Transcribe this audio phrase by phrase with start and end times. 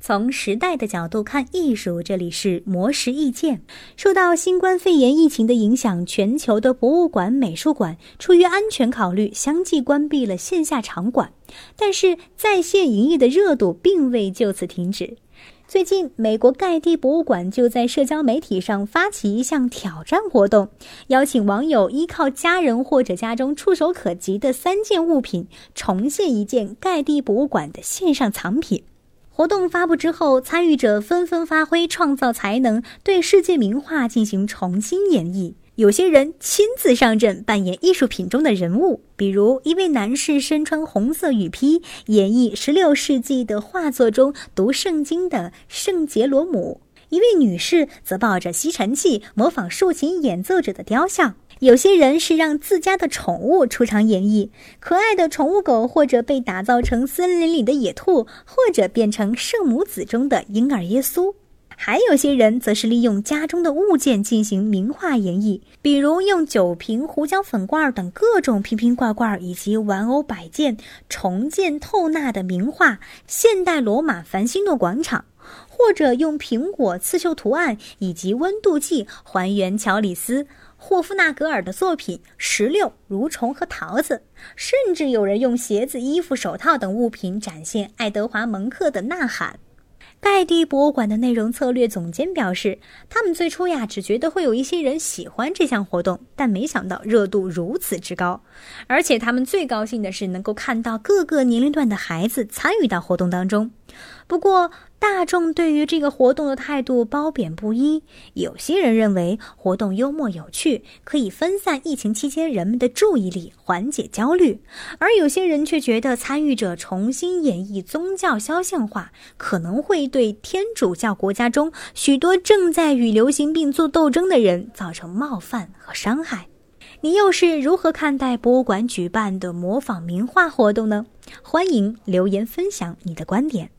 [0.00, 3.62] 从时代的角度看艺术，这里是魔石意见。
[3.96, 11.32] 受到新冠肺炎疫情的影响，全球的博物馆、美术馆出于安全考虑，相继关闭了线下场馆。
[11.76, 15.16] 但是在线营业的热度并未就此停止。
[15.68, 20.68] 最近，美国盖蒂博物馆就在社交媒体上发起一项挑战活动，
[21.08, 28.84] 邀请网友依靠家人或者家中触手可及的三件物品，重现一件盖蒂博物馆的线上藏品。
[29.36, 35.52] 活动发布之后，参与者纷纷发挥创造才能，对世界名画进行重新演绎。
[35.74, 46.80] 有些人亲自上阵扮演艺术品中的人物，比如一位男士身穿红色雨披，演绎16世纪的画作中读圣经的圣杰罗姆；
[47.10, 51.34] 一位女士则抱着吸尘器，模仿竖琴演奏者的雕像。
[51.60, 61.34] 有些人是让自家的宠物出场演绎，可爱的宠物狗，或者被打造成森林里的野兔，或者变成圣母子中的婴儿耶稣。
[61.78, 70.76] 还有些人则是利用家中的物件进行名画演绎，比如用酒瓶、胡椒粉罐等各种瓶瓶罐罐以及玩偶摆件
[71.08, 72.92] 重建透纳的名画
[73.26, 75.24] 《现代罗马凡西诺广场》，
[75.68, 80.46] 或者用苹果刺绣图案以及温度计还原乔里斯。
[80.76, 84.14] 霍夫纳格尔的作品《石榴、蠕虫和桃子》，
[84.54, 89.54] 甚至有人用鞋子、衣服、手套等物品展现爱德华·蒙克的《呐喊》。
[90.18, 98.42] 盖蒂博物馆的内容策略总监表示，他们最初呀只觉得会有一些人喜欢这项活动，但没想到热度如此之高。
[98.86, 103.70] 而且他们最高兴的是能够看到各个年龄段的孩子参与到活动当中。
[104.26, 108.02] 不过，大众对于这个活动的态度褒贬不一。
[108.34, 114.58] 有些人认为活动幽默有趣，可以分散疫情期间人们的注意力，缓解焦虑；
[114.98, 126.48] 而有些人却觉得参与者重新演绎宗教肖像画，可能会对天主教国家中许多正在与流行病做斗争的人造成冒犯和伤害。
[127.02, 131.06] 你又是如何看待博物馆举办的模仿名画活动呢？
[131.42, 133.70] 欢迎留言分享你的观点。